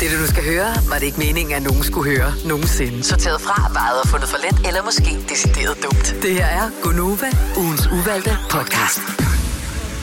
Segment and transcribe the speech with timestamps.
[0.00, 3.04] Det, du nu skal høre, var det ikke meningen, at nogen skulle høre nogensinde.
[3.04, 6.06] Sorteret fra, vejet og fundet for let, eller måske decideret dumt.
[6.22, 7.30] Det her er Gonova,
[7.62, 9.00] ugens uvalgte podcast.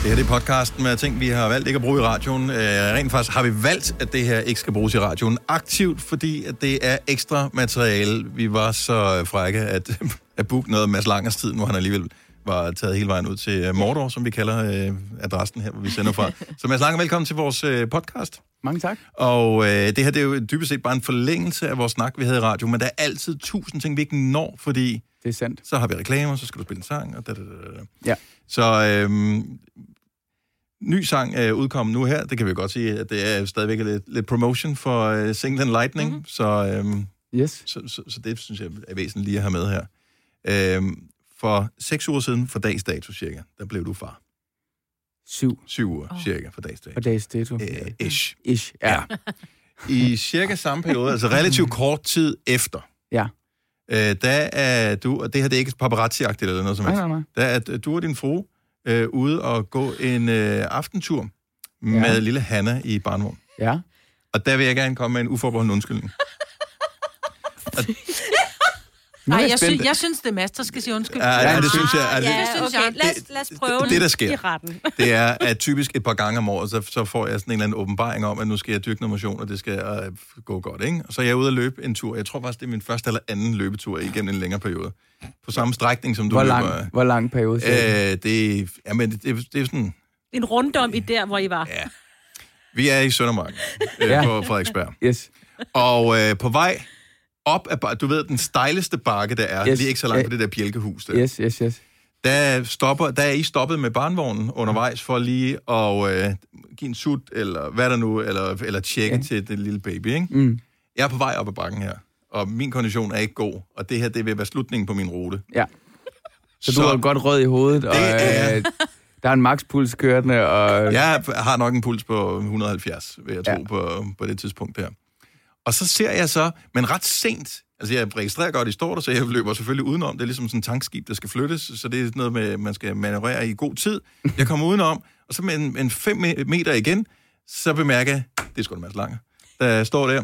[0.01, 2.49] Det her det er podcasten med ting, vi har valgt ikke at bruge i radioen.
[2.49, 2.57] Øh,
[2.97, 6.45] rent faktisk har vi valgt, at det her ikke skal bruges i radioen aktivt, fordi
[6.45, 8.25] at det er ekstra materiale.
[8.35, 9.89] Vi var så frække at,
[10.39, 12.09] at booke noget Mads Langers tid, nu han alligevel
[12.45, 15.81] var taget hele vejen ud til øh, Mordor, som vi kalder øh, adressen her, hvor
[15.81, 16.31] vi sender fra.
[16.61, 18.41] Så Mads Langer, velkommen til vores øh, podcast.
[18.65, 18.97] Mange tak.
[19.13, 22.13] Og øh, det her det er jo dybest set bare en forlængelse af vores snak,
[22.17, 25.29] vi havde i radio, men der er altid tusind ting, vi ikke når, fordi Det
[25.29, 25.59] er sandt.
[25.63, 27.85] så har vi reklamer, så skal du spille en sang, og da, da, da, da.
[28.05, 28.15] Ja.
[28.47, 28.63] Så
[29.03, 29.59] øhm,
[30.81, 32.23] ny sang er udkommet nu her.
[32.25, 35.67] Det kan vi godt sige, at det er stadigvæk lidt, lidt promotion for øh, Singlen
[35.67, 36.09] Lightning.
[36.09, 36.25] Mm-hmm.
[36.25, 37.63] Så, øhm, Yes.
[37.65, 39.85] så, så, så det synes jeg er væsentligt lige at have med her.
[40.77, 41.03] Øhm,
[41.39, 44.21] for seks uger siden, for dags dato cirka, der blev du far.
[45.27, 46.23] Syv Syv uger oh.
[46.23, 46.93] cirka for dags dato.
[46.93, 47.55] på dags dato.
[47.55, 48.35] Øh, ish.
[48.45, 48.91] Ish, ja.
[48.93, 49.01] Ja.
[49.89, 52.79] I cirka samme periode, altså relativt kort tid efter,
[53.11, 53.25] Ja.
[53.91, 56.99] øh, der er du, og det her det er ikke paparazzi-agtigt eller noget som helst,
[56.99, 57.21] nej, nej.
[57.35, 58.45] der er at du og din frue
[58.87, 61.29] øh, ude og gå en øh, aftentur
[61.81, 62.19] med Ja.
[62.19, 63.39] lille Hanna i barnvogn.
[63.59, 63.79] Ja.
[64.33, 66.11] Og der vil jeg gerne komme med en uforbeholden undskyldning.
[69.25, 71.21] Nej, jeg jeg, synes, jeg synes, det er Mads, der skal sige undskyld.
[71.21, 72.15] Ja, ja, det synes jeg.
[72.15, 72.85] Er det, Ja, det synes okay.
[72.85, 72.93] jeg.
[73.03, 74.81] Lad, os, lad os prøve det, det, der i sker, retten.
[74.97, 77.53] det er, at typisk et par gange om året, så, så får jeg sådan en
[77.53, 80.11] eller anden åbenbaring om, at nu skal jeg dyrke noget motion, og det skal øh,
[80.45, 81.01] gå godt, ikke?
[81.07, 82.15] Og så er jeg ude at løbe en tur.
[82.15, 84.91] Jeg tror faktisk, det er min første eller anden løbetur igennem en længere periode.
[85.45, 86.59] På samme strækning, som du Hvor løber.
[86.59, 87.61] lang, hvor lang periode?
[87.65, 89.93] Øh, det, er- jamen, det, det, det er sådan...
[90.33, 91.67] En rundom i der, hvor I var.
[91.69, 91.83] Ja.
[92.73, 93.53] Vi er i Søndermark
[94.01, 94.23] øh, Ja.
[94.23, 94.93] på Frederiksberg.
[95.03, 95.29] Yes.
[95.73, 96.81] Og øh, på vej
[97.45, 99.77] op af, bar- du ved, den stejleste bakke, der er, yes.
[99.79, 101.15] Lige ikke så langt på det der bjælkehus der.
[101.17, 101.81] Yes, yes, yes.
[102.23, 106.35] Der, stopper, der er I stoppet med barnvognen undervejs for lige at øh,
[106.77, 109.21] give en sut, eller hvad der nu, eller, eller tjekke ja.
[109.21, 110.27] Til den lille baby, ikke?
[110.29, 110.59] Mm.
[110.97, 111.93] Jeg er på vej op ad bakken her,
[112.31, 115.09] og min kondition er ikke god, og det her, det vil være slutningen på min
[115.09, 115.41] rute.
[115.55, 115.65] Ja.
[116.61, 118.63] Så, så du er godt rød i hovedet, og er- øh,
[119.23, 120.93] der er en makspuls kørende, og...
[120.93, 123.63] Jeg har nok en puls på 170, vil jeg tro, ja.
[123.63, 124.89] På, på det tidspunkt her.
[125.65, 128.95] Og så ser jeg så, men ret sent, altså jeg registrerer godt, at I står
[128.95, 130.17] der, så jeg løber selvfølgelig udenom.
[130.17, 132.73] Det er ligesom sådan et tankskib, der skal flyttes, så det er noget med, man
[132.73, 134.01] skal manøvrere i god tid.
[134.37, 137.05] Jeg kommer udenom, og så med en, en fem me- meter igen,
[137.47, 139.17] så bemærker jeg, det er sgu da Mads Lange,
[139.59, 140.23] der står der.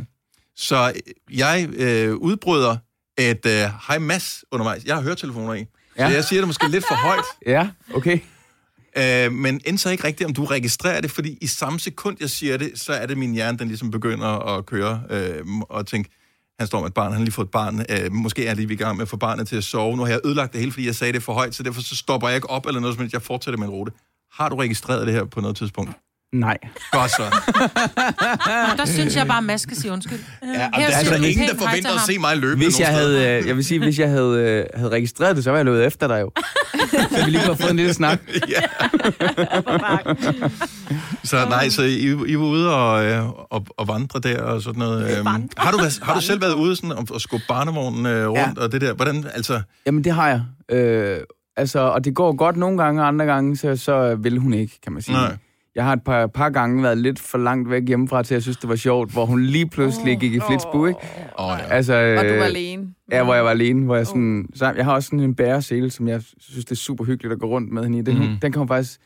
[0.56, 0.94] Så
[1.32, 2.78] jeg øh, udbryder
[3.18, 4.84] et øh, hej Mads undervejs.
[4.86, 5.66] Jeg har høretelefoner i.
[5.98, 6.10] Ja.
[6.10, 7.24] så jeg siger det måske lidt for højt.
[7.46, 8.20] Ja, okay.
[8.98, 12.30] Øh, men end så ikke rigtigt, om du registrerer det, fordi i samme sekund, jeg
[12.30, 16.10] siger det, så er det min hjerne, den ligesom begynder at køre øh, og tænke,
[16.60, 18.56] han står med et barn, han har lige fået et barn, øh, måske er jeg
[18.56, 19.98] lige i gang med at få barnet til at sove.
[19.98, 21.96] Nu har jeg ødelagt det hele, fordi jeg sagde det for højt, så derfor så
[21.96, 23.10] stopper jeg ikke op eller noget som.
[23.14, 23.92] Jeg fortsætter min rute.
[24.32, 25.92] Har du registreret det her på noget tidspunkt?
[26.34, 26.58] Nej.
[26.92, 27.24] Godt så.
[28.72, 30.20] Og der synes jeg bare, at Mads skal sige undskyld.
[30.42, 32.88] Ja, og Her der er altså ingen, der forventer at se mig løbe Hvis jeg
[32.88, 35.66] havde, øh, jeg vil sige, hvis jeg havde, øh, havde registreret det, så var jeg
[35.66, 36.32] løbet efter dig jo.
[37.12, 38.20] så vi lige kunne have fået en lille snak.
[38.54, 38.62] ja.
[41.24, 44.80] så nej, så I, I var ude og, øh, og, og vandre der og sådan
[44.80, 45.18] noget.
[45.18, 45.28] øhm.
[45.58, 48.64] Har du, har du selv været ude sådan, og, og skubbe barnevognen øh, rundt ja.
[48.64, 48.94] og det der?
[48.94, 49.62] Hvordan, altså...
[49.86, 50.42] Jamen, det har jeg.
[50.78, 51.18] Øh,
[51.58, 54.80] altså, og det går godt nogle gange, og andre gange, så, så vil hun ikke,
[54.84, 55.16] kan man sige.
[55.16, 55.38] Nej.
[55.76, 58.58] Jeg har et par, par gange været lidt for langt væk hjemmefra, til jeg synes,
[58.58, 61.00] det var sjovt, hvor hun lige pludselig gik i flitsbu, ikke?
[61.40, 61.74] Åh, ja.
[61.74, 62.94] Altså, Og du var øh, alene.
[63.12, 64.50] Ja, hvor jeg var alene, hvor jeg sådan...
[64.56, 67.40] Så jeg har også sådan en bæresele, som jeg synes, det er super hyggeligt at
[67.40, 68.02] gå rundt med hende i.
[68.02, 68.40] Den, mm.
[68.42, 69.00] den kommer faktisk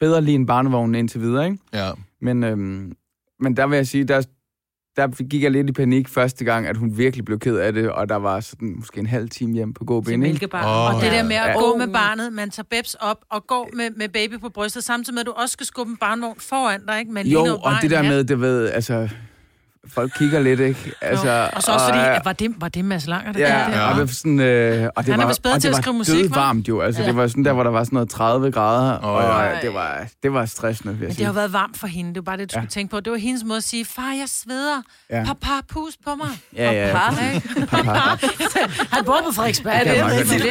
[0.00, 1.58] bedre lige en barnevogn indtil videre, ikke?
[1.74, 1.90] ja.
[2.20, 2.92] Men, øhm,
[3.40, 4.22] men der vil jeg sige, der,
[4.96, 7.90] der gik jeg lidt i panik første gang, at hun virkelig blev ked af det,
[7.90, 10.16] og der var sådan måske en halv time hjem på ikke?
[10.18, 10.64] mælkebarn.
[10.64, 11.58] Åh, Oh, og det der med at Ja.
[11.60, 15.14] gå med barnet, man tager babs op og går med, med baby på brystet, samtidig
[15.14, 17.12] med, at du også skal skubbe en barnvogn foran dig, ikke?
[17.12, 19.08] Men Jo, og det der med, det ved, altså...
[19.88, 20.92] Folk kigger lidt, ikke?
[21.00, 23.64] Altså, og så også fordi, og- at var det, var det Mads Langer, der Ja,
[23.66, 23.72] det?
[23.76, 23.84] ja.
[23.88, 25.74] og det var sådan, øh, og det Han er var, vist bedre til det at
[25.76, 26.18] var skrive musik, hva'?
[26.22, 26.80] dødvarmt jo.
[26.80, 29.58] Altså, det var sådan der, hvor der var sådan noget 30 grader, Åh, og ja.
[29.62, 32.08] det var, det var stressende, vil jeg Men det har været varmt for hende.
[32.10, 32.60] Det var bare det, du Ja.
[32.60, 33.00] skulle tænke på.
[33.00, 34.82] Det var hendes måde at sige, far, jeg sveder.
[35.10, 35.24] Ja.
[35.24, 36.28] Papa, pus på mig.
[36.56, 37.66] Ja, ja, Papa, ikke?
[37.70, 37.98] Papa.
[38.96, 39.80] Han bor på Frederiksberg.
[39.86, 40.40] Det meget det,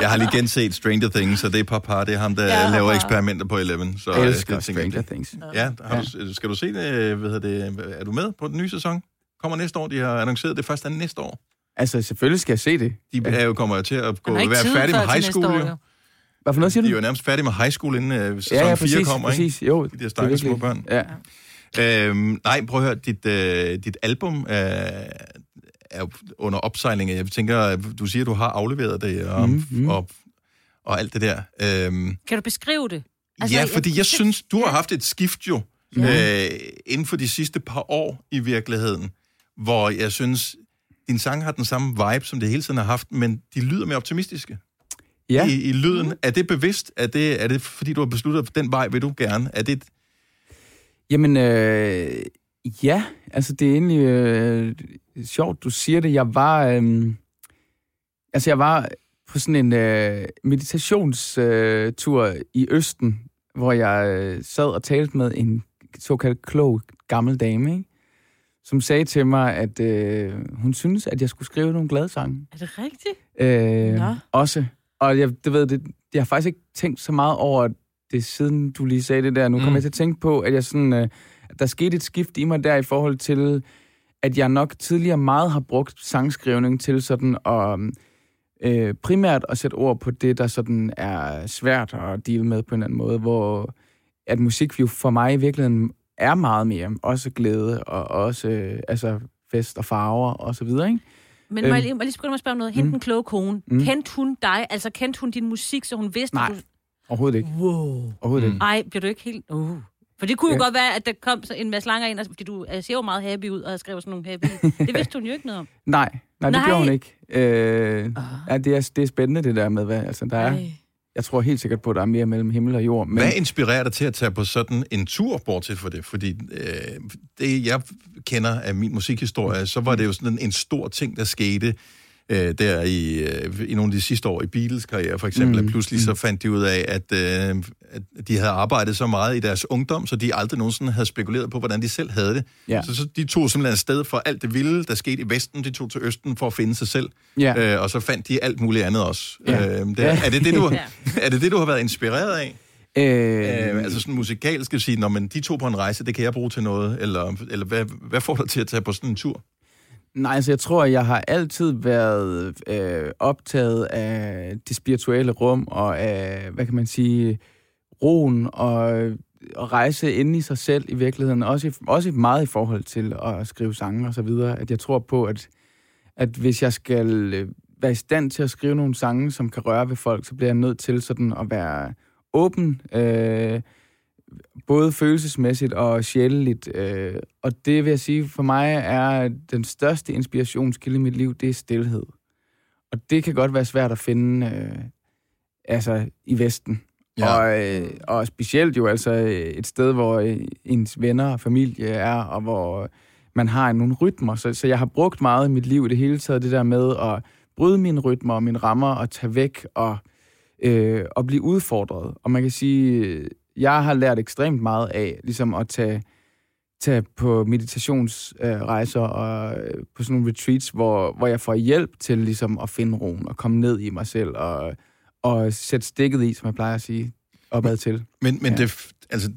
[0.00, 2.60] Jeg har lige genset Stranger Things, så det er papa, det er ham, der ja,
[2.62, 3.98] Ja, laver eksperimenter på Eleven.
[3.98, 5.34] Så, Jeg øh, elsker jeg, Stranger Things.
[5.54, 5.70] Ja,
[6.32, 7.94] skal du se det, hvad hedder det?
[8.00, 9.02] Er du med på den nye sæson?
[9.42, 9.86] Kommer næste år.
[9.88, 11.38] De har annonceret det først er næste år.
[11.76, 12.92] Altså, selvfølgelig skal jeg se det.
[13.12, 15.44] De er jo kommer jo til at gå, ikke være færdige med high school.
[15.46, 15.76] år, Jo.
[16.42, 16.92] Hvad for noget siger De du?
[16.94, 19.30] er jo nærmest færdige med high school, inden uh, sæson Ja, ja, 4 præcis, kommer,
[19.30, 19.42] ikke?
[19.42, 19.62] præcis.
[19.68, 20.86] Jo, De der stakkels det er små børn.
[20.90, 21.02] Ja.
[21.78, 24.56] Øhm, nej, prøv at høre, dit, øh, dit album øh,
[25.90, 26.06] er
[26.38, 27.10] under opsejling.
[27.10, 29.88] Jeg tænker, du siger, at du har afleveret det og, mm, Mhm, mhm.
[29.88, 30.08] og,
[30.84, 31.42] og alt det der.
[31.62, 33.02] Øhm, Kan du beskrive det?
[33.40, 35.60] altså, ja, fordi jeg synes, du har haft et skift jo
[35.96, 36.50] øh,
[36.86, 39.10] inden for de sidste par år i virkeligheden,
[39.56, 40.56] hvor jeg synes,
[41.08, 43.86] din sang har den samme vibe, som det hele tiden har haft, men de lyder
[43.86, 44.58] mere optimistiske
[45.30, 45.46] Ja.
[45.48, 46.12] i, i lyden.
[46.22, 46.92] Er det bevidst?
[46.96, 49.50] Er det, er det fordi, du har besluttet, at den vej vil du gerne?
[49.52, 49.84] Er det,
[51.10, 52.22] Jamen, øh,
[52.82, 54.74] ja, altså det er egentlig øh,
[55.24, 56.12] sjovt, du siger det.
[56.12, 57.14] Jeg var, øh,
[58.32, 58.88] altså jeg var
[59.28, 63.20] på sådan en øh, meditationstur øh, i Østen,
[63.54, 65.64] hvor jeg øh, sad og talte med en
[65.98, 67.84] såkaldt klog gammel dame, ikke?
[68.64, 72.46] som sagde til mig, at øh, hun synes, at jeg skulle skrive nogle glade sange.
[72.52, 73.14] Er det rigtigt?
[73.40, 74.14] Øh, Nå.
[74.32, 74.64] også.
[75.00, 75.82] Og jeg, det ved, det,
[76.14, 77.68] jeg har faktisk ikke tænkt så meget over
[78.10, 79.48] det, siden du lige sagde det der.
[79.48, 79.62] Nu Mm.
[79.64, 81.08] kommer jeg til at tænke på, at jeg sådan, øh,
[81.50, 83.62] at der skete et skift i mig der i forhold til,
[84.22, 87.78] at jeg nok tidligere meget har brugt sangskrivning til sådan at
[88.64, 92.74] øh, primært at sætte ord på det, der sådan er svært at deale med på
[92.74, 93.74] en eller anden måde, hvor
[94.26, 98.80] at musik jo for mig i virkeligheden er meget mere, også glæde og også øh,
[98.88, 99.20] altså
[99.50, 101.00] fest og farver og så videre, ikke?
[101.50, 101.82] Men må jeg Øhm.
[101.82, 102.74] lige, må jeg lige begynde at spørge om noget?
[102.74, 102.92] Hende Mm.
[102.92, 103.62] den kloge kone.
[103.66, 103.80] Mm.
[103.84, 104.66] Kendte hun dig?
[104.70, 106.48] Altså kendte hun din musik, så hun vidste, Nej.
[106.48, 106.54] du...
[107.08, 107.48] Overhovedet ikke.
[107.58, 108.12] Wow.
[108.20, 108.54] Overhovedet Mm.
[108.54, 108.64] ikke.
[108.64, 109.44] Ej, bliver du ikke helt...
[109.50, 109.76] Uh.
[110.18, 110.64] For det kunne jo Ja.
[110.64, 113.02] godt være, at der kom en masse langer ind, altså, fordi du øh, ser jo
[113.02, 114.46] meget happy ud, og skriver sådan nogle happy.
[114.86, 115.68] det vidste hun jo ikke noget om.
[115.86, 116.08] Nej,
[116.40, 116.66] nej, det Nej.
[116.68, 117.16] gjorde hun ikke.
[117.28, 118.22] Øh, Ah.
[118.48, 120.72] ja, det, er, det er spændende, det der med, hvad, altså, der er, Ej
[121.16, 123.08] jeg tror helt sikkert på, at der er mere mellem himmel og jord.
[123.08, 126.04] Men, Hvad inspirerer dig til at tage på sådan en tur, bortset for det?
[126.04, 126.66] Fordi øh,
[127.38, 127.82] det, jeg
[128.26, 131.74] kender af min musikhistorie, så var det jo sådan en, en stor ting, der skete
[132.28, 135.60] øh, der i, øh, i nogle af de sidste år i Beatles karriere, for eksempel.
[135.60, 135.64] Mm.
[135.66, 135.70] Mm.
[135.70, 139.40] Pludselig så fandt de ud af, at, øh, at de havde arbejdet så meget i
[139.40, 142.44] deres ungdom, så de aldrig nogensinde havde spekuleret på, hvordan de selv havde det.
[142.68, 142.82] Ja.
[142.82, 145.64] Så, så de tog simpelthen afsted for alt det vilde, der skete i Vesten.
[145.64, 147.08] De tog til Østen for at finde sig selv.
[147.38, 147.74] ja.
[147.74, 149.38] Øh, og så fandt de alt muligt andet også.
[149.46, 149.80] Ja.
[149.80, 150.72] Øh, det, er, det det, du,
[151.22, 152.56] er det det, du har været inspireret af?
[152.98, 156.14] øh, Øh, altså sådan musikalsk skal sige, når man de to på en rejse, det
[156.14, 158.92] kan jeg bruge til noget, eller, eller hvad, hvad får dig til at tage på
[158.92, 159.44] sådan en tur?
[160.14, 165.98] Nej, altså jeg tror, jeg har altid været øh, optaget af det spirituelle rum, og
[166.00, 167.38] af, hvad kan man sige,
[168.02, 168.90] roen og
[169.56, 171.42] at rejse ind i sig selv i virkeligheden.
[171.42, 174.58] Også, i, også meget i forhold til at skrive sange og så videre.
[174.58, 175.48] At jeg tror på, at,
[176.16, 177.48] at hvis jeg skal øh,
[177.82, 180.48] være i stand til at skrive nogle sange, som kan røre ved folk, så bliver
[180.48, 181.94] jeg nødt til sådan at være
[182.32, 183.60] åben, øh,
[184.66, 186.76] både følelsesmæssigt og sjæleligt.
[186.76, 191.34] Øh, og det vil jeg sige, for mig er den største inspirationskilde i mit liv,
[191.34, 192.02] det er stillhed.
[192.92, 194.84] Og det kan godt være svært at finde øh,
[195.64, 196.82] altså i Vesten.
[197.18, 197.36] Ja.
[197.36, 199.12] Og, øh, og specielt jo altså
[199.54, 202.88] et sted, hvor øh, ens venner og familie er, og hvor
[203.34, 204.34] man har nogle rytmer.
[204.34, 206.62] Så, så jeg har brugt meget i mit liv i det hele taget, det der
[206.62, 207.24] med at
[207.56, 209.96] bryde mine rytmer og mine rammer og tage væk og,
[210.62, 212.14] øh, og blive udfordret.
[212.22, 213.24] Og man kan sige,
[213.56, 216.02] jeg har lært ekstremt meget af ligesom at tage,
[216.80, 221.90] tage på meditationsrejser øh, og øh, på sådan nogle retreats, hvor, hvor jeg får hjælp
[222.00, 224.76] til ligesom at finde roen og komme ned i mig selv og,
[225.22, 227.12] og sætte stikket i, som jeg plejer at sige,
[227.50, 228.04] opad til.
[228.22, 228.58] Men, men Ja.
[228.58, 229.30] det, altså,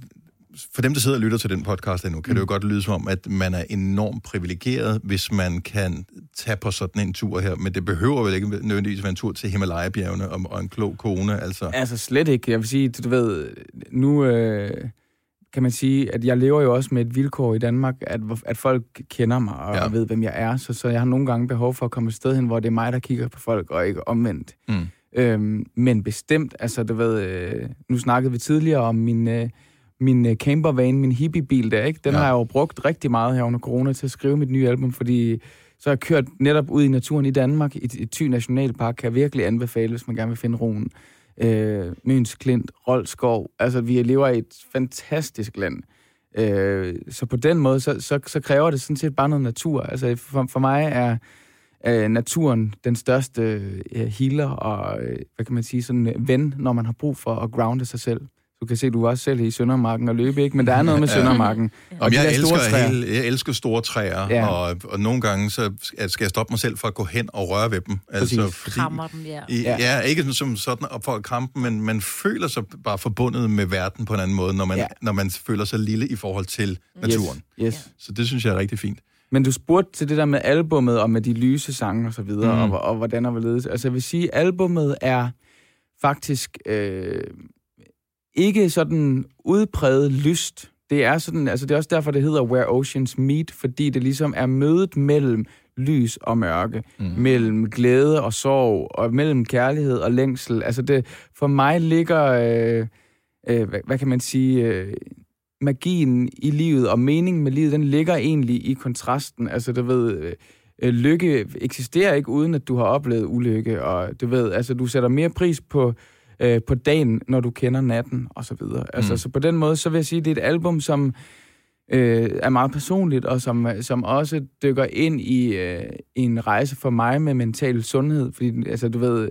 [0.76, 2.36] for dem, der sidder og lytter til den podcast endnu, kan mm.
[2.36, 6.06] det jo godt lyde som om, at man er enormt privilegeret, hvis man kan
[6.38, 7.56] tage på sådan en tur her.
[7.56, 10.96] Men det behøver vel ikke nødvendigvis være en tur til Himalaya-bjergene og, og en klog
[10.98, 11.72] kone, altså.
[11.74, 12.52] Altså slet ikke.
[12.52, 13.50] Jeg vil sige, du ved,
[13.92, 14.90] nu øh,
[15.54, 18.58] kan man sige, at jeg lever jo også med et vilkår i Danmark, at, at
[18.58, 19.88] folk kender mig og, Ja.
[19.88, 20.58] ved, hvem jeg er.
[20.58, 22.68] Så, så jeg har nogle gange behov for at komme et sted hen, hvor det
[22.68, 24.56] er mig, der kigger på folk, og ikke omvendt.
[24.68, 24.88] Mm.
[25.18, 29.50] Øhm, men bestemt, altså du ved, øh, nu snakkede vi tidligere om min, øh,
[30.06, 32.00] min øh, campervan, min hippiebil der, ikke?
[32.04, 32.18] Den Ja.
[32.18, 34.92] har jeg jo brugt rigtig meget her under corona til at skrive mit nye album,
[34.94, 35.42] fordi
[35.80, 39.06] så har jeg kørt netop ud i naturen i Danmark, i, i Thy Nationalpark, kan
[39.06, 40.90] jeg virkelig anbefale, hvis man gerne vil finde roen.
[41.42, 45.84] Øh, Møns Klint, Roldskov, altså vi lever i et fantastisk land.
[46.38, 49.82] Øh, så på den måde, så, så, så kræver det sådan set bare noget natur.
[49.82, 51.18] Altså for, for mig er
[51.88, 53.42] øh, naturen den største
[53.96, 57.18] øh, healer og, øh, hvad kan man sige, sådan øh, ven, når man har brug
[57.18, 58.22] for at grounde sig selv.
[58.66, 60.58] Du kan se, du var også selv i Søndermarken og løbe, ikke?
[60.58, 61.14] Men der er noget med Ja.
[61.14, 61.72] Søndermarken.
[62.00, 62.88] Og de jeg der store elsker, træer.
[62.88, 64.36] hele, jeg elsker store træer, ja.
[64.36, 64.48] Ja.
[64.48, 65.74] og, og nogle gange så
[66.08, 68.00] skal jeg stoppe mig selv for at gå hen og røre ved dem.
[68.14, 68.56] Altså, Præcis.
[68.56, 69.42] fordi, Krammer dem, ja.
[69.50, 69.78] I, ja.
[69.80, 69.96] Ja.
[69.96, 73.50] ja, ikke som sådan op for at krampe, dem, men man føler sig bare forbundet
[73.50, 74.84] med verden på en anden måde, når man, ja.
[74.84, 74.88] Ja.
[75.02, 77.42] når man føler sig lille i forhold til naturen.
[77.62, 77.88] Yes, yes.
[78.00, 79.00] Så det synes jeg er rigtig fint.
[79.32, 82.22] Men du spurgte til det der med albummet og med de lyse sange og så
[82.22, 82.72] videre, mm.
[82.72, 83.66] og, og hvordan og hvorledes.
[83.66, 85.30] Altså jeg vil sige, albummet er
[86.02, 87.22] faktisk øh,
[88.36, 90.72] ikke sådan udpræget lyst.
[90.90, 94.04] Det er sådan, altså det er også derfor, det hedder Where Oceans Meet, fordi det
[94.04, 95.46] ligesom er mødet mellem
[95.78, 97.06] lys og mørke, Mm.
[97.18, 100.64] mellem glæde og sorg, og mellem kærlighed og længsel.
[100.64, 102.88] Altså det, for mig ligger, øh,
[103.50, 104.94] øh, hvad, hvad kan man sige, øh,
[105.62, 109.48] magien i livet og meningen med livet, den ligger egentlig i kontrasten.
[109.50, 110.34] Altså, du ved, øh,
[110.84, 114.86] øh, lykke eksisterer ikke, uden at du har oplevet ulykke, og du ved, altså, du
[114.88, 115.94] sætter mere pris på,
[116.40, 118.86] øh, på dagen, når du kender natten, og så videre.
[118.94, 119.18] Altså, Mm.
[119.18, 121.14] så på den måde, så vil jeg sige, at det er et album, som
[121.92, 125.84] øh, er meget personligt, og som, som også dykker ind i, øh,
[126.16, 128.32] i en rejse for mig med mental sundhed.
[128.32, 129.30] Fordi, altså, du ved,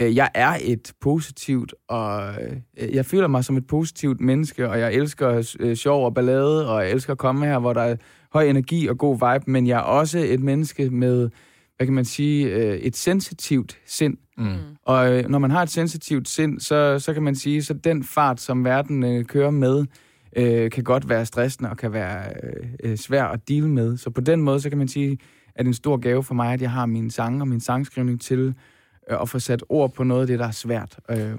[0.00, 4.78] øh, jeg er et positivt, og øh, jeg føler mig som et positivt menneske, og
[4.80, 7.96] jeg elsker øh, sjov og ballade, og jeg elsker at komme her, hvor der er
[8.32, 11.30] høj energi og god vibe, men jeg er også et menneske med,
[11.76, 14.16] hvad kan man sige, øh, et sensitivt sind.
[14.38, 14.56] Mm.
[14.82, 18.04] Og øh, når man har et sensitivt sind, så, så kan man sige, så den
[18.04, 19.84] fart, som verden øh, kører med,
[20.36, 22.32] øh, kan godt være stressende og kan være
[22.84, 23.96] øh, svær at deale med.
[23.96, 25.18] Så på den måde, så kan man sige, at
[25.58, 28.20] det er en stor gave for mig, at jeg har min sang og min sangskrivning
[28.20, 28.54] til
[29.10, 30.98] øh, at få sat ord på noget af det, der er svært.
[31.10, 31.34] Øh,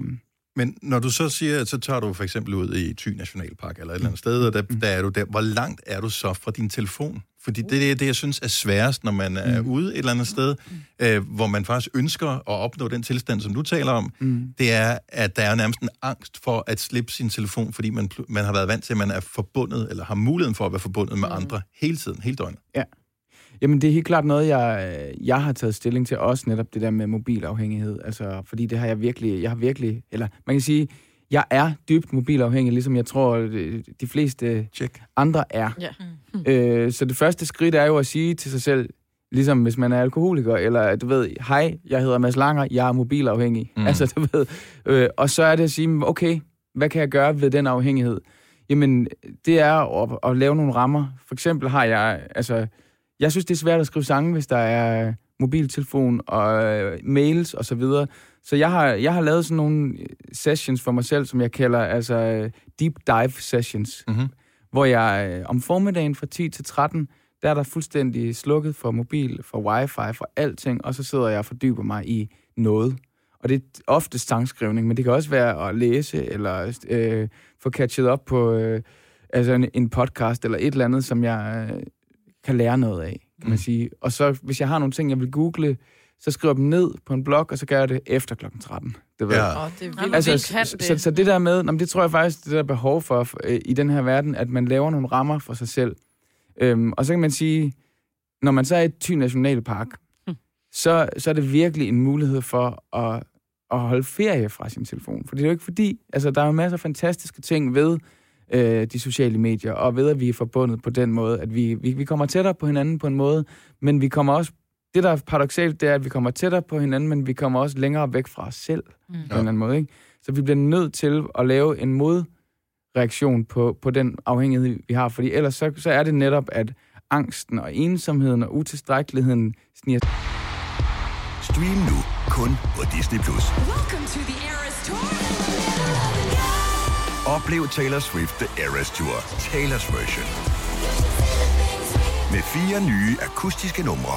[0.56, 3.78] Men når du så siger, at så tager du for eksempel ud i Thy Nationalpark
[3.78, 5.24] eller et eller andet sted, og der, der er du der.
[5.24, 7.22] Hvor langt er du så fra din telefon?
[7.44, 10.26] Fordi det er det, jeg synes er sværest, når man er ude et eller andet
[10.26, 10.54] sted,
[10.98, 14.12] øh, hvor man faktisk ønsker at opnå den tilstand, som du taler om.
[14.20, 14.54] mm.
[14.58, 18.10] Det er, at der er nærmest en angst for at slippe sin telefon, fordi man,
[18.28, 20.80] man har været vant til, at man er forbundet, eller har muligheden for at være
[20.80, 22.58] forbundet med andre hele tiden, hele døgnet.
[23.62, 26.82] Jamen, det er helt klart noget, jeg, jeg har taget stilling til, også netop det
[26.82, 27.98] der med mobilafhængighed.
[28.04, 30.88] Altså, fordi det har jeg virkelig, jeg har virkelig, eller man kan sige,
[31.30, 35.00] jeg er dybt mobilafhængig, ligesom jeg tror, øh, de fleste Check.
[35.16, 35.70] andre er.
[35.80, 35.88] Ja.
[36.52, 38.88] Øh, så det første skridt er jo at sige til sig selv,
[39.32, 42.92] ligesom hvis man er alkoholiker, eller du ved, hej, jeg hedder Mads Langer, jeg er
[42.92, 43.72] mobilafhængig.
[43.76, 43.82] Mm.
[43.82, 43.86] Mm.
[43.86, 44.46] Altså, du ved,
[44.86, 46.40] øh, og så er det at sige, okay,
[46.74, 48.20] hvad kan jeg gøre ved den afhængighed?
[48.70, 49.06] Jamen,
[49.46, 51.06] det er at, at lave nogle rammer.
[51.26, 52.66] For eksempel har jeg, altså,
[53.20, 57.54] jeg synes, det er svært at skrive sange, hvis der er mobiltelefon og øh, mails
[57.54, 58.06] og så videre.
[58.48, 59.94] Så jeg har, jeg har lavet sådan nogle
[60.32, 62.50] sessions for mig selv, som jeg kalder altså øh,
[62.80, 64.26] deep dive sessions Mm-hmm.
[64.72, 67.08] hvor jeg øh, om formiddagen fra 10 til 13,
[67.42, 71.38] der er der fuldstændig slukket for mobil, for wifi, for alting, og så sidder jeg
[71.38, 72.96] og fordyber mig i noget.
[73.40, 77.28] Og det er ofte sangskrivning, men det kan også være at læse, eller øh,
[77.60, 78.82] få catchet op på øh,
[79.32, 81.82] altså en, en podcast, eller et eller andet, som jeg øh,
[82.44, 83.56] kan lære noget af, kan man Mm.
[83.56, 83.90] sige.
[84.00, 85.76] Og så, hvis jeg har nogle ting, jeg vil google,
[86.20, 88.60] så skriver jeg dem ned på en blog, og så gør jeg det efter klokken
[88.60, 88.96] 13.
[89.18, 89.44] Det ved Ja.
[89.44, 89.56] jeg.
[89.64, 90.00] Åh, det er vildt.
[90.00, 90.86] Jamen, Altså, kan så, det.
[90.86, 93.02] så, så det der med, nå, men det tror jeg faktisk, det der er behov
[93.02, 95.96] for øh, i den her verden, at man laver nogle rammer for sig selv.
[96.60, 97.72] Øhm, og så kan man sige,
[98.42, 99.88] når man så er i Thy Nationalpark,
[100.28, 100.34] Hm.
[100.72, 103.22] så, så er det virkelig en mulighed for at,
[103.70, 105.24] at holde ferie fra sin telefon.
[105.28, 107.98] For det er jo ikke fordi, altså der er jo masser af fantastiske ting ved
[108.54, 111.74] øh, de sociale medier, og ved at vi er forbundet på den måde, at vi,
[111.74, 113.44] vi, vi kommer tættere på hinanden på en måde,
[113.80, 114.52] men vi kommer også,
[114.94, 117.60] det der er paradoxalt, det er, at vi kommer tættere på hinanden, men vi kommer
[117.60, 119.14] også længere væk fra os selv Mm.
[119.14, 119.76] på en eller anden måde.
[119.76, 119.92] Ikke?
[120.22, 125.08] Så vi bliver nødt til at lave en modreaktion på, på den afhængighed, vi har,
[125.08, 126.72] fordi ellers så, så er det netop, at
[127.10, 130.00] angsten og ensomheden og utilstrækkeligheden sniger
[131.42, 131.98] Stream nu
[132.30, 133.18] kun på Disney+.
[133.18, 133.44] Plus.
[137.36, 139.16] Oplev Taylor Swift The Eras Tour,
[139.52, 140.28] Taylor's version.
[142.32, 144.16] Med fire nye akustiske numre.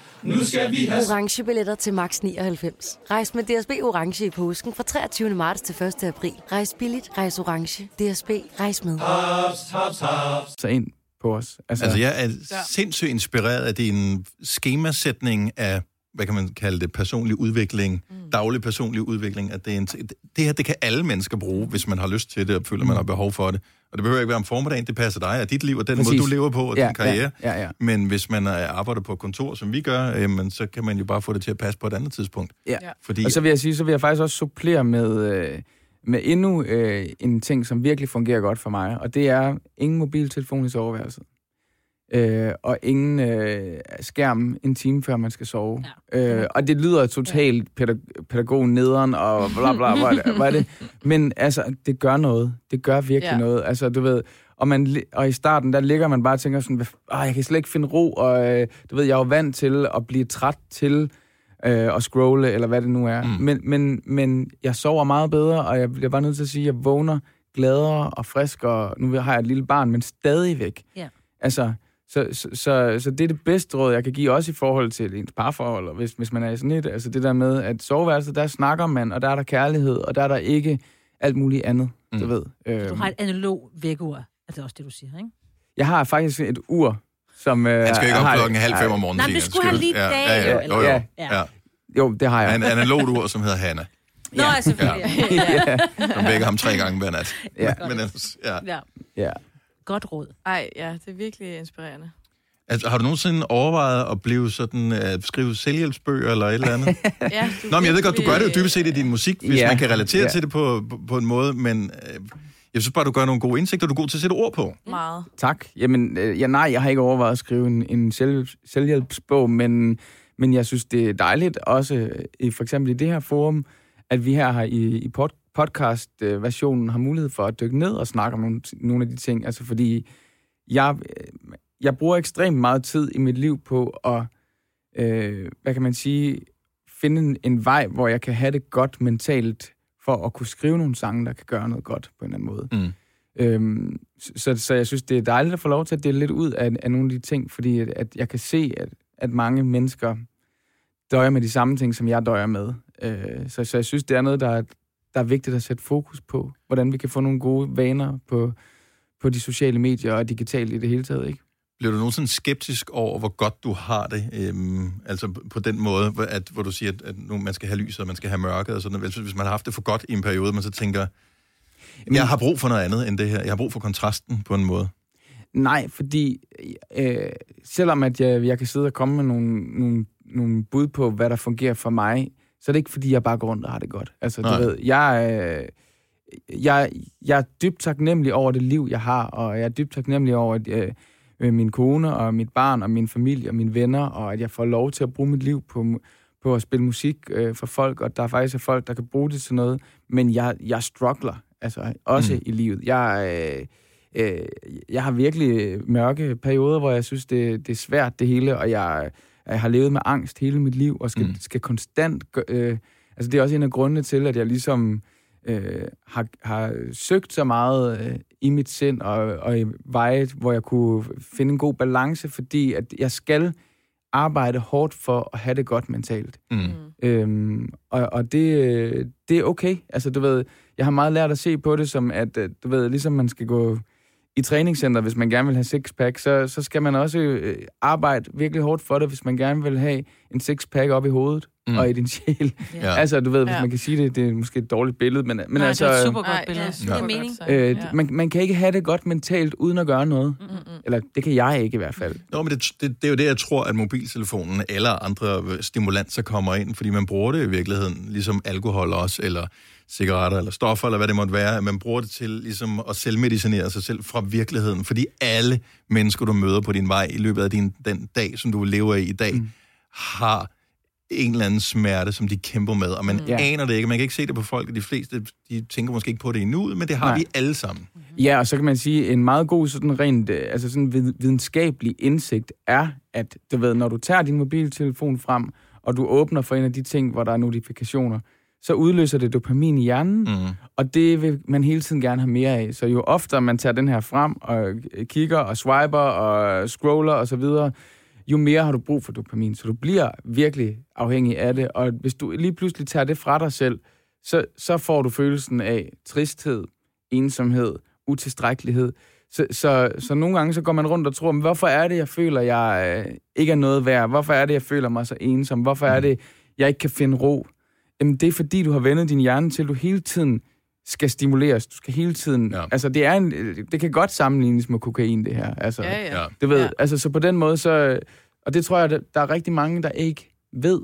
[0.23, 1.03] Nu skal vi have...
[1.09, 2.99] Orange billetter til max 99.
[3.11, 5.29] Rejs med DSB Orange i påsken fra 23.
[5.29, 6.03] marts til 1.
[6.03, 6.33] april.
[6.51, 7.83] Rejs billigt, rejs orange.
[7.83, 8.99] DSB, rejs med.
[8.99, 10.55] Haps, haps, haps.
[10.61, 10.87] sig ind
[11.21, 11.59] på os.
[11.69, 12.29] Altså, jeg er
[12.69, 15.81] sindssygt inspireret af din skemasætning af,
[16.13, 18.15] hvad kan man kalde det, personlig udvikling, mm.
[18.31, 19.51] daglig personlig udvikling.
[19.51, 22.31] At det, er en, det her, det kan alle mennesker bruge, hvis man har lyst
[22.31, 23.61] til det, og føler, man har behov for det.
[23.91, 25.97] Og det behøver ikke være om formiddagen, det passer dig og dit liv, og den
[25.97, 26.11] Præcis.
[26.11, 27.31] måde, du lever på, og Ja, din karriere.
[27.43, 27.69] ja, ja, ja.
[27.79, 30.97] Men hvis man er- arbejder på et kontor, som vi gør, jamen, så kan man
[30.97, 32.53] jo bare få det til at passe på et andet tidspunkt.
[32.67, 32.77] Ja.
[33.03, 35.59] Fordi, Og så vil jeg sige, så vil jeg faktisk også supplere med, øh,
[36.07, 39.99] med endnu øh, en ting, som virkelig fungerer godt for mig, og det er ingen
[39.99, 41.23] mobiltelefon i soveværelset.
[42.13, 45.83] Øh, og ingen øh, skærm en time før man skal sove.
[46.13, 46.39] Ja.
[46.41, 49.95] Øh, og det lyder totalt pædag- pædagog nederen og bla bla,
[50.37, 50.85] hvad er det, er?
[51.07, 52.53] Men altså, det gør noget.
[52.71, 53.37] Det gør virkelig Ja.
[53.37, 53.63] noget.
[53.65, 54.21] Altså, du ved,
[54.57, 57.33] og, man, og i starten, der ligger man bare og tænker sådan, "Hvad- "Åh, jeg
[57.33, 60.07] kan slet ikke finde ro, og øh, du ved, jeg er jo vant til at
[60.07, 61.11] blive træt til
[61.65, 63.21] øh, at scrolle, eller hvad det nu er.
[63.23, 63.29] Mm.
[63.43, 66.61] Men, men, men jeg sover meget bedre, og jeg bliver bare nødt til at sige,
[66.69, 67.19] at jeg vågner
[67.55, 70.83] gladere og frisk, og nu har jeg et lille barn, men stadigvæk.
[70.95, 71.07] Ja.
[71.41, 71.73] Altså,
[72.13, 74.91] så, så, så, så det er det bedste råd, jeg kan give, også i forhold
[74.91, 77.63] til ens parforhold, og hvis, hvis man er i sådan et, altså det der med,
[77.63, 80.79] at soveværelset, der snakker man, og der er der kærlighed, og der er der ikke
[81.19, 82.19] alt muligt andet, mm.
[82.19, 82.43] du ved.
[82.65, 84.15] Øh, Du har et analog vækkeur.
[84.47, 85.29] Er det også det, du siger, ikke?
[85.77, 87.01] jeg har faktisk et ur,
[87.37, 87.67] som...
[87.67, 89.17] Øh, Han skal ikke op klokken halv fem om morgenen.
[89.17, 91.01] Nej, men det skulle han lige ja, dag, Ja, ja, jo, jo, Ja.
[91.17, 91.43] ja.
[91.97, 92.55] Jo, det har jeg.
[92.55, 93.85] En analogt ur, som hedder Hanna.
[94.31, 94.61] Nå, ja.
[94.61, 95.05] selvfølgelig.
[95.31, 95.77] ja.
[96.13, 97.35] Som vækker ham tre gange hver nat.
[97.57, 97.73] Ja.
[97.81, 98.57] Men ellers, ja.
[98.65, 98.79] ja.
[99.17, 99.31] ja.
[99.85, 100.27] Godt råd.
[100.45, 102.11] Ej, ja, det er virkelig inspirerende.
[102.67, 106.87] Altså, har du nogensinde overvejet at blive sådan, uh, skrive selvhjælpsbøger eller et eller andet?
[107.31, 109.09] Ja, du Nå, men jeg ved godt, du gør det jo dybest set i din
[109.09, 109.67] musik, hvis Ja.
[109.67, 110.27] man kan relatere Ja.
[110.29, 112.19] til det på, på, på en måde, men øh,
[112.73, 114.53] jeg synes bare, du gør nogle gode indsigter, du er god til at sætte ord
[114.53, 114.73] på.
[114.87, 115.23] Meget.
[115.37, 115.65] Tak.
[115.75, 119.99] Jamen, øh, ja, nej, jeg har ikke overvejet at skrive en, en selv, selvhjælpsbog, men,
[120.37, 123.65] men jeg synes, det er dejligt også, øh, i, for eksempel i det her forum,
[124.09, 128.07] at vi her har i, i pod, podcast-versionen har mulighed for at dykke ned og
[128.07, 129.45] snakke om nogle, nogle af de ting.
[129.45, 130.07] Altså, fordi
[130.67, 134.23] jeg, øh, jeg bruger ekstremt meget tid i mit liv på at,
[134.95, 136.41] øh, hvad kan man sige,
[137.01, 139.73] finde en, en vej, hvor jeg kan have det godt mentalt,
[140.05, 142.55] for at kunne skrive nogle sange, der kan gøre noget godt på en eller anden
[142.55, 142.67] måde.
[142.71, 142.93] Mm.
[143.39, 146.31] Øhm, så, så jeg synes, det er dejligt at få lov til at dele lidt
[146.31, 149.29] ud af, af nogle af de ting, fordi at, at jeg kan se, at, at
[149.29, 150.15] mange mennesker
[151.11, 152.73] døjer med de samme ting, som jeg døjer med.
[153.01, 154.63] Øh, så, så jeg synes, det er noget, der er,
[155.13, 158.51] der er vigtigt at sætte fokus på, hvordan vi kan få nogle gode vaner på,
[159.21, 161.27] på de sociale medier og digitalt i det hele taget.
[161.27, 161.39] Ikke?
[161.79, 164.29] Bliver du nogensinde skeptisk over, hvor godt du har det?
[164.33, 167.99] Øhm, altså på den måde, at, hvor du siger, at, nu man skal have lyset,
[167.99, 169.17] og man skal have mørket og sådan noget.
[169.17, 171.07] Hvis, man har haft det for godt i en periode, man så tænker,
[172.11, 173.39] jeg har brug for noget andet end det her.
[173.39, 174.87] Jeg har brug for kontrasten på en måde.
[175.53, 176.43] Nej, fordi
[176.97, 177.29] øh,
[177.63, 181.29] selvom at jeg, jeg kan sidde og komme med nogle, nogle, nogle bud på, hvad
[181.29, 183.79] der fungerer for mig, så er det ikke, fordi jeg bare går rundt og har
[183.79, 184.13] det godt.
[184.21, 184.57] Altså, Nej.
[184.57, 186.91] du ved, jeg, øh, jeg,
[187.25, 190.55] jeg er dybt taknemmelig over det liv, jeg har, og jeg er dybt taknemmelig over
[190.55, 190.91] at, øh,
[191.39, 194.51] øh, min kone og mit barn og min familie og mine venner, og at jeg
[194.51, 195.85] får lov til at bruge mit liv på,
[196.43, 199.07] på at spille musik øh, for folk, og der er faktisk er folk, der kan
[199.07, 202.39] bruge det til noget, men jeg, jeg struggler altså også Mm.
[202.45, 202.79] i livet.
[202.83, 203.29] Jeg,
[204.15, 204.45] øh, øh,
[204.89, 208.69] jeg har virkelig mørke perioder, hvor jeg synes, det, det er svært det hele, og
[208.69, 209.11] jeg,
[209.47, 211.35] jeg har levet med angst hele mit liv, og skal, Mm.
[211.39, 212.23] skal konstant...
[212.47, 212.77] Øh,
[213.17, 215.01] altså det er også en af grundene til, at jeg ligesom
[215.47, 220.51] øh, har, har søgt så meget øh, i mit sind og, og i veje, hvor
[220.51, 223.53] jeg kunne finde en god balance, fordi at jeg skal
[224.13, 226.39] arbejde hårdt for at have det godt mentalt.
[226.51, 226.57] Mm.
[227.03, 229.77] Øhm, og og det, det er okay.
[229.89, 230.45] Altså, du ved,
[230.77, 233.29] jeg har meget lært at se på det som, at øh, du ved, ligesom man
[233.29, 233.77] skal gå
[234.37, 238.29] i træningscenter, hvis man gerne vil have sixpack, så, så skal man også øh, arbejde
[238.33, 241.73] virkelig hårdt for det, hvis man gerne vil have en sixpack op i hovedet Mm.
[241.73, 241.79] mm.
[241.79, 242.53] og i din sjæl.
[242.73, 242.95] Ja.
[242.95, 243.61] Altså, du ved, hvis Ja.
[243.61, 245.85] man kan sige det, det er måske et dårligt billede, men, men Nej, altså...
[245.85, 246.65] det er et super godt billede.
[246.65, 246.99] ja, super Ja.
[246.99, 247.31] godt mening.
[247.49, 247.85] Øh, Ja.
[247.93, 250.35] man, man kan ikke have det godt mentalt, uden at gøre noget.
[250.39, 250.57] Mm-mm.
[250.85, 252.15] Eller det kan jeg ikke i hvert fald.
[252.31, 256.21] Nå, men det, det, det er jo det, jeg tror, at mobiltelefonen eller andre stimulanser
[256.21, 259.47] kommer ind, fordi man bruger det i virkeligheden, ligesom alkohol også, eller
[259.91, 262.95] cigaretter, eller stoffer, eller hvad det måtte være, at man bruger det til ligesom at
[262.95, 267.43] selvmedicinere sig selv fra virkeligheden, fordi alle mennesker, du møder på din vej i løbet
[267.43, 269.49] af din, den dag, som du lever i i dag, mm.
[269.93, 270.51] har
[271.11, 273.33] en eller anden smerte, som de kæmper med, og man mm.
[273.39, 273.87] Aner det ikke.
[273.87, 276.31] Man kan ikke se det på folk, og de fleste de tænker måske ikke på
[276.31, 277.17] det endnu, men det har Nej.
[277.17, 277.87] vi alle sammen.
[278.17, 281.13] Ja, og så kan man sige, en meget god sådan rent, øh, altså sådan vid-
[281.19, 285.49] videnskabelig indsigt er, at du ved, når du tager din mobiltelefon frem,
[285.83, 288.19] og du åbner for en af de ting, hvor der er notifikationer,
[288.61, 290.47] så udløser det dopamin i hjernen, Mm.
[290.77, 292.73] og det vil man hele tiden gerne have mere af.
[292.73, 294.73] Så jo oftere man tager den her frem og
[295.09, 297.71] kigger og swiper og scroller og så videre,
[298.27, 299.55] jo mere har du brug for dopamin.
[299.55, 303.37] Så du bliver virkelig afhængig af det, og hvis du lige pludselig tager det fra
[303.37, 303.79] dig selv,
[304.23, 306.63] så, så får du følelsen af tristhed,
[307.11, 307.75] ensomhed,
[308.07, 308.93] utilstrækkelighed.
[309.31, 311.97] Så, så, så nogle gange så går man rundt og tror, men hvorfor er det,
[311.97, 314.09] jeg føler, jeg øh, ikke er noget værd?
[314.09, 315.61] Hvorfor er det, jeg føler mig så ensom?
[315.61, 316.19] Hvorfor er det,
[316.57, 317.45] jeg ikke kan finde ro?
[318.01, 320.41] Jamen, det er fordi, du har vendet din hjerne til, at du hele tiden
[320.85, 321.67] skal stimuleres.
[321.67, 322.51] Du skal hele tiden...
[322.51, 322.65] Ja.
[322.71, 323.31] Altså, det, er en,
[323.71, 325.53] det kan godt sammenlignes med kokain, det her.
[325.55, 326.25] Altså, Ja, ja.
[326.41, 326.69] Du ved, Ja.
[326.79, 327.99] altså, så på den måde, så...
[328.45, 330.81] Og det tror jeg, der, der er rigtig mange, der ikke ved.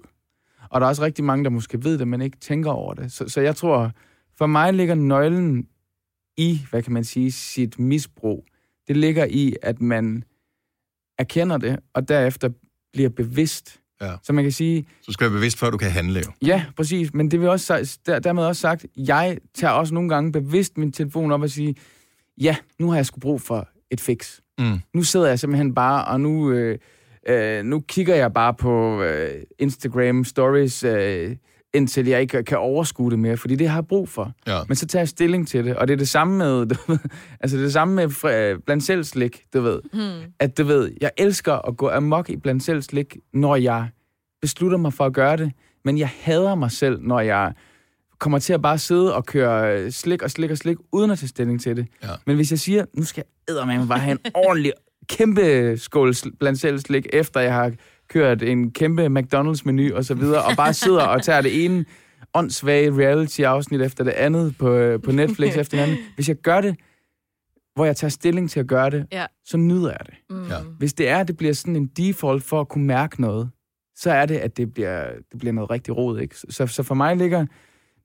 [0.69, 3.12] Og der er også rigtig mange, der måske ved det, men ikke tænker over det.
[3.12, 3.91] Så, så jeg tror,
[4.38, 5.67] For mig ligger nøglen
[6.38, 8.45] i, hvad kan man sige, sit misbrug.
[8.88, 10.23] Det ligger i, at man
[11.17, 12.49] erkender det, og derefter
[12.93, 13.82] bliver bevidst.
[14.02, 14.12] Ja.
[14.24, 16.32] Så man kan sige, Så du skal være bevidst, før du kan handle jo.
[16.48, 17.14] Ja, præcis.
[17.14, 20.92] Men det vil også der, dermed også sagt, jeg tager også nogle gange bevidst min
[20.92, 21.74] telefon op og siger,
[22.42, 24.40] ja, nu har jeg sgu brug for et fix.
[24.60, 24.80] Mm.
[24.94, 26.78] Nu sidder jeg simpelthen bare, og nu, øh,
[27.28, 31.36] øh, nu kigger jeg bare på øh, Instagram stories, øh,
[31.78, 34.32] indtil jeg ikke kan overskue det mere, fordi det har jeg brug for.
[34.48, 34.60] Ja.
[34.68, 36.98] Men så tager jeg stilling til det, og det er det samme med, du ved,
[37.40, 39.80] altså det er det samme med fri- blandt selv slik, du ved.
[39.94, 40.32] Hmm.
[40.40, 43.90] At du ved, jeg elsker at gå amok i blandt selv slik, når jeg
[44.42, 45.52] beslutter mig for at gøre det,
[45.86, 47.54] men jeg hader mig selv, når jeg
[48.20, 51.20] kommer til at bare sidde og køre øh, slik og slik og slik, uden at
[51.20, 51.88] tage stilling til det.
[52.04, 52.08] Ja.
[52.26, 54.74] Men hvis jeg siger, nu skal jeg eddermame bare have en ordentlig,
[55.10, 57.72] kæmpe skål blandt selv slik, efter jeg har
[58.08, 61.86] kørt en kæmpe McDonald's-menu og så videre, og bare sidder og tager det ene
[62.34, 65.98] åndssvage reality-afsnit efter det andet på, øh, på Netflix efter det andet.
[66.15, 66.76] Hvis jeg gør det,
[67.76, 69.26] hvor jeg tager stilling til at gøre det, Ja.
[69.46, 70.13] så nyder jeg det.
[70.30, 70.48] Mm.
[70.48, 70.60] Ja.
[70.78, 73.50] Hvis det er, at det bliver sådan en default for at kunne mærke noget,
[73.96, 76.20] så er det, at det bliver, det bliver noget rigtig rod.
[76.20, 76.36] Ikke?
[76.50, 77.46] Så, så for mig ligger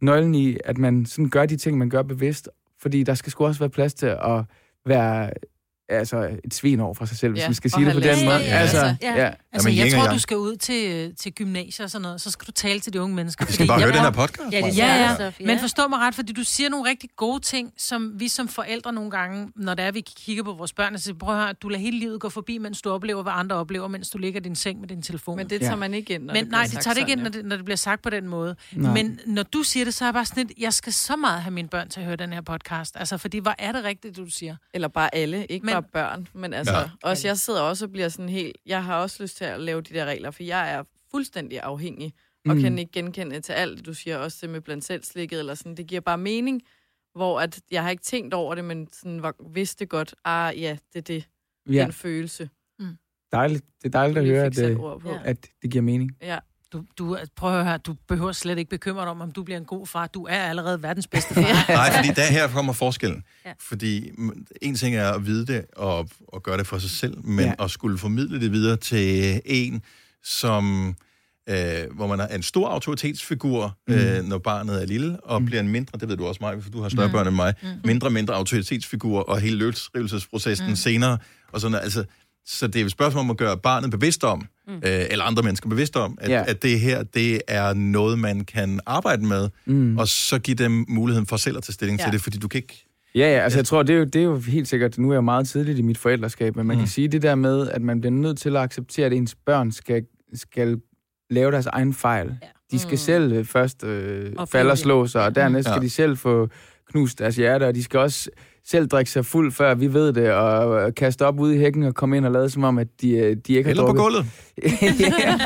[0.00, 2.48] nøglen i, at man sådan gør de ting, man gør bevidst,
[2.80, 4.44] fordi der skal sgu også være plads til at
[4.86, 5.30] være
[5.88, 8.00] altså, et svin over for sig selv, hvis Ja, man skal og sige det på
[8.00, 8.24] den laster.
[8.24, 8.36] måde.
[8.38, 9.14] Ja, Altså, altså, ja.
[9.22, 9.30] ja.
[9.52, 12.46] Altså, Jamen, jeg tror, du skal ud til, til gymnasier og sådan noget, så skal
[12.46, 13.44] du tale til de unge mennesker.
[13.44, 14.52] Du skal bare jeg høre den her podcast.
[14.52, 14.76] Ja, det.
[14.78, 15.30] Ja, ja.
[15.46, 18.92] Men forstå mig ret, fordi du siger nogle rigtig gode ting, som vi som forældre
[18.92, 21.52] nogle gange, når det er, vi kigger på vores børn, og siger, prøv at høre,
[21.52, 24.40] du lader hele livet gå forbi, mens du oplever, hvad andre oplever, mens du ligger
[24.40, 25.36] i din seng med din telefon.
[25.36, 25.66] Men det Ja.
[25.66, 27.44] tager man ikke ind, når Men det nej, det tager det ikke ind, når det,
[27.44, 28.56] når det bliver sagt på den måde.
[28.72, 28.92] Nej.
[28.92, 31.42] Men når du siger det, så er jeg bare sådan lidt, jeg skal så meget
[31.42, 32.96] have mine børn til at høre den her podcast.
[32.98, 34.56] Altså, fordi hvor er det rigtigt, det du siger?
[34.74, 36.28] Eller bare alle, ikke Men- men, børn.
[36.34, 36.90] Men altså, Ja.
[37.02, 38.56] også, jeg sidder også og bliver sådan helt...
[38.66, 42.14] Jeg har også lyst til at lave de der regler, for jeg er fuldstændig afhængig.
[42.48, 42.62] Og Mm.
[42.62, 44.18] kan ikke genkende til alt, det, du siger.
[44.18, 45.74] Også det med blandt selv slikket, eller sådan.
[45.76, 46.62] Det giver bare mening,
[47.14, 50.76] hvor at jeg har ikke tænkt over det, men sådan var, vidste godt, ah ja,
[50.92, 51.28] det er det.
[51.70, 51.82] ja.
[51.84, 52.50] Den følelse.
[53.32, 53.64] Dejligt.
[53.82, 54.78] Det er dejligt at høre, at, øh,
[55.24, 56.16] at det giver mening.
[56.22, 56.38] Ja.
[56.72, 59.58] Du, du, prøv at høre, du behøver slet ikke bekymre dig om, om du bliver
[59.58, 60.06] en god far.
[60.06, 61.72] Du er allerede verdens bedste far.
[61.72, 63.24] Nej, fordi der her kommer forskellen.
[63.46, 63.52] Ja.
[63.60, 64.10] Fordi
[64.62, 67.64] en ting er at vide det og, og gøre det for sig selv, men Ja.
[67.64, 69.82] at skulle formidle det videre til en,
[70.24, 70.94] som,
[71.48, 71.56] øh,
[71.94, 73.94] hvor man er en stor autoritetsfigur, mm.
[73.94, 75.46] øh, når barnet er lille, og mm.
[75.46, 77.12] bliver en mindre, det ved du også mig, for du har større mm.
[77.12, 77.68] børn end mig, mm.
[77.84, 80.76] mindre og mindre autoritetsfigur, og hele løsrivelsesprocessen mm.
[80.76, 81.18] senere,
[81.52, 82.04] og sådan altså,
[82.46, 84.74] så det er et spørgsmål om at gøre barnet bevidst om, mm.
[84.74, 86.44] øh, eller andre mennesker bevidst om, at, ja.
[86.46, 89.98] at det her, det er noget, man kan arbejde med, Mm.
[89.98, 91.98] og så give dem muligheden for selv at tage stilling.
[91.98, 92.04] Ja.
[92.04, 92.86] til det, fordi du kan ikke...
[93.14, 95.14] Ja, ja, altså jeg tror, det er, jo, det er jo helt sikkert, nu er
[95.14, 96.80] jeg meget tidligt i mit forældreskab, men man mm.
[96.80, 99.72] kan sige det der med, at man bliver nødt til at acceptere, at ens børn
[99.72, 100.80] skal, skal
[101.30, 102.26] lave deres egen fejl.
[102.42, 102.46] Ja.
[102.70, 102.96] De skal Mm.
[102.96, 105.72] selv øh, først øh, falde og slå sig, og dernæst Ja.
[105.72, 106.48] skal de selv få
[106.90, 108.30] knust deres hjerte, og de skal også
[108.66, 111.94] selv drikke sig fuld, før vi ved det, og kaste op ude i hækken og
[111.94, 114.02] komme ind og lade som om, at de, øh, de ikke har Eller på drukket.
[114.02, 114.26] gulvet.
[115.00, 115.36] ja.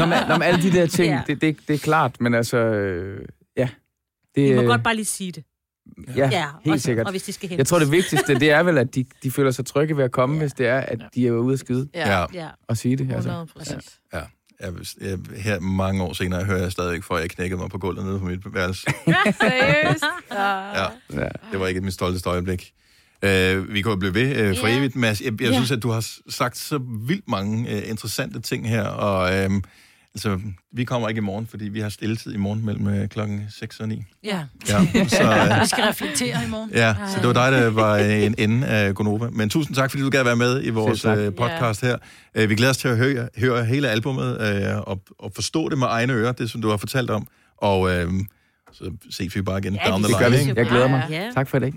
[0.00, 1.22] Nå, men, nå, men alle de der ting, Ja.
[1.26, 3.24] det, det, det er klart, men altså, øh,
[3.56, 3.68] ja.
[4.34, 5.44] Det, Vi må øh, godt bare lige sige det.
[6.16, 7.06] ja, Ja, helt og, sikkert.
[7.06, 7.58] Og hvis de skal hentes.
[7.58, 10.12] Jeg tror, det vigtigste, det er vel, at de, de føler sig trygge ved at
[10.12, 10.40] komme, ja.
[10.40, 12.24] hvis det er, at de er ude at skyde Ja.
[12.34, 12.48] Ja.
[12.68, 13.12] og sige det.
[13.12, 13.28] Altså.
[13.30, 13.98] 100 procent.
[14.14, 14.20] ja.
[14.60, 17.78] Jeg, jeg, her mange år senere hører jeg stadig for, at jeg knækkede mig på
[17.78, 18.86] gulvet nede på mit værelse.
[19.40, 20.04] Seriøst?
[20.32, 21.28] Ja, Ja.
[21.52, 22.72] det var ikke mit stolteste øjeblik.
[23.22, 24.78] Uh, vi kan jo blive ved uh, for Ja.
[24.78, 25.20] evigt, Mads.
[25.20, 25.54] Jeg, jeg Ja.
[25.54, 29.64] synes, at du har sagt så vildt mange uh, interessante ting her, og um,
[30.26, 30.40] altså,
[30.72, 33.80] vi kommer ikke i morgen, fordi vi har stilletid i morgen mellem uh, klokken 6
[33.80, 34.02] og 9.
[34.24, 34.40] Ja.
[34.68, 34.78] Ja,
[35.08, 36.70] så, uh, Vi skal reflektere i morgen.
[36.74, 39.28] Ja, så det var dig, der var øh, en ende af Gonova.
[39.32, 41.96] Men tusind tak, fordi du gad være med i vores Selv øh, podcast her.
[42.34, 45.78] Øh, Vi glæder os til at høre, høre hele albumet øh, og, og forstå det
[45.78, 47.26] med egne ører, det som du har fortalt om.
[47.58, 48.12] Og øh,
[48.72, 50.52] så ses vi bare igen Ja, down the Det gør vi.
[50.56, 51.06] Jeg glæder mig.
[51.10, 51.30] Ja.
[51.34, 51.72] Tak for i dag.